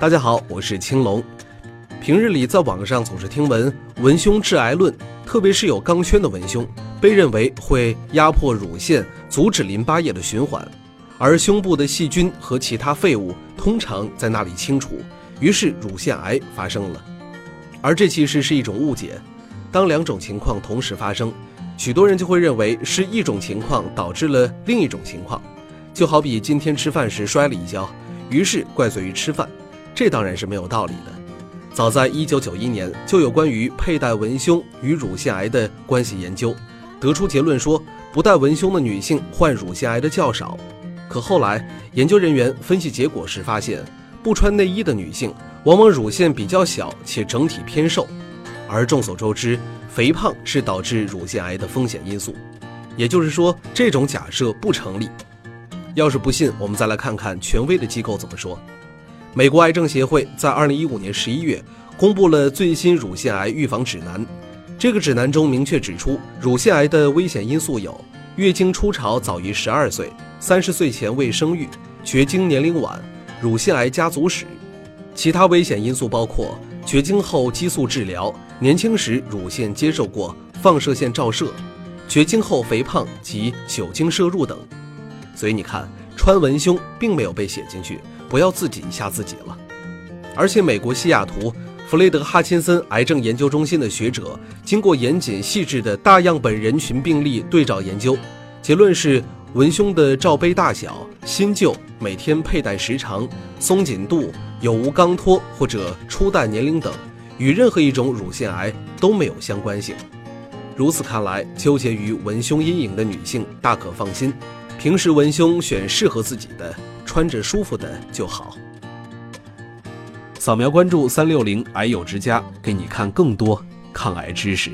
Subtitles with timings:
[0.00, 1.20] 大家好，我是青龙。
[2.00, 6.64] 平日里在网上总是听闻文胸致癌论，特别是有钢圈的文胸，
[7.00, 10.64] 被认为会压迫乳腺，阻止淋巴液的循环，
[11.18, 15.00] 而胸部的细菌和其他废物通常在那里清除，
[15.40, 17.04] 于是乳腺癌发生了。
[17.80, 19.20] 而这其实是一种误解。
[19.72, 21.32] 当两种情况同时发生，
[21.76, 25.42] 许多人就会认为是一种情况导致了另一种情况。
[25.92, 27.90] 就好比今天吃饭时摔了一跤，
[28.30, 29.48] 于是怪罪于吃饭，
[29.98, 31.12] 这当然是没有道理的。
[31.74, 36.54] 早在1991年，就有关于佩戴文胸与乳腺癌的关系研究，
[37.00, 40.56] 得出结论说，不戴文胸的女性患乳腺癌的较少。
[41.08, 43.84] 可后来研究人员分析结果时发现，
[44.22, 45.34] 不穿内衣的女性
[45.64, 48.06] 往往乳腺比较小且整体偏瘦。
[48.68, 49.58] 而众所周知，
[49.88, 52.36] 肥胖是导致乳腺癌的风险因素，
[52.96, 55.08] 也就是说，这种假设不成立。
[55.96, 58.56] 要是不信，我们再来看看权威的机构怎么说。
[59.38, 61.62] 美国癌症协会在二零一五年十一月
[61.96, 64.26] 公布了最新乳腺癌预防指南。
[64.76, 71.68] 这个指南中明确指出，乳腺癌的危险因素有：月经初潮早于十二岁、三十岁前未生育、
[72.02, 73.00] 绝经年龄晚、
[73.40, 74.44] 乳腺癌家族史。
[75.14, 81.52] 其他危险因素包括绝经后激素治疗、年轻时乳腺接受过放射线照射、
[82.08, 84.58] 绝经后肥胖及酒精摄入等。
[85.32, 89.56] 所以你看，穿文胸并没有被写进去，不要自己吓自己了。
[90.36, 91.52] 而且，美国西雅图
[91.88, 98.16] 弗雷德哈钦森癌症研究中心的学者经过严谨细致的大样本人群病例对照研究，
[98.62, 99.22] 结论是
[99.54, 103.26] 文胸的罩杯大小、新旧、每天佩戴时长、
[103.58, 106.92] 松紧度、有无钢托或者初戴年龄等，
[107.38, 109.96] 与任何一种乳腺癌都没有相关性。
[110.76, 114.32] 如此看来，纠结于文胸阴影的女性大可放心。
[114.78, 116.72] 平时文胸选适合自己的，
[117.08, 118.54] 穿着舒服的就好。
[120.38, 124.72] 扫描关注三六零癌友之家，给你看更多抗癌知识。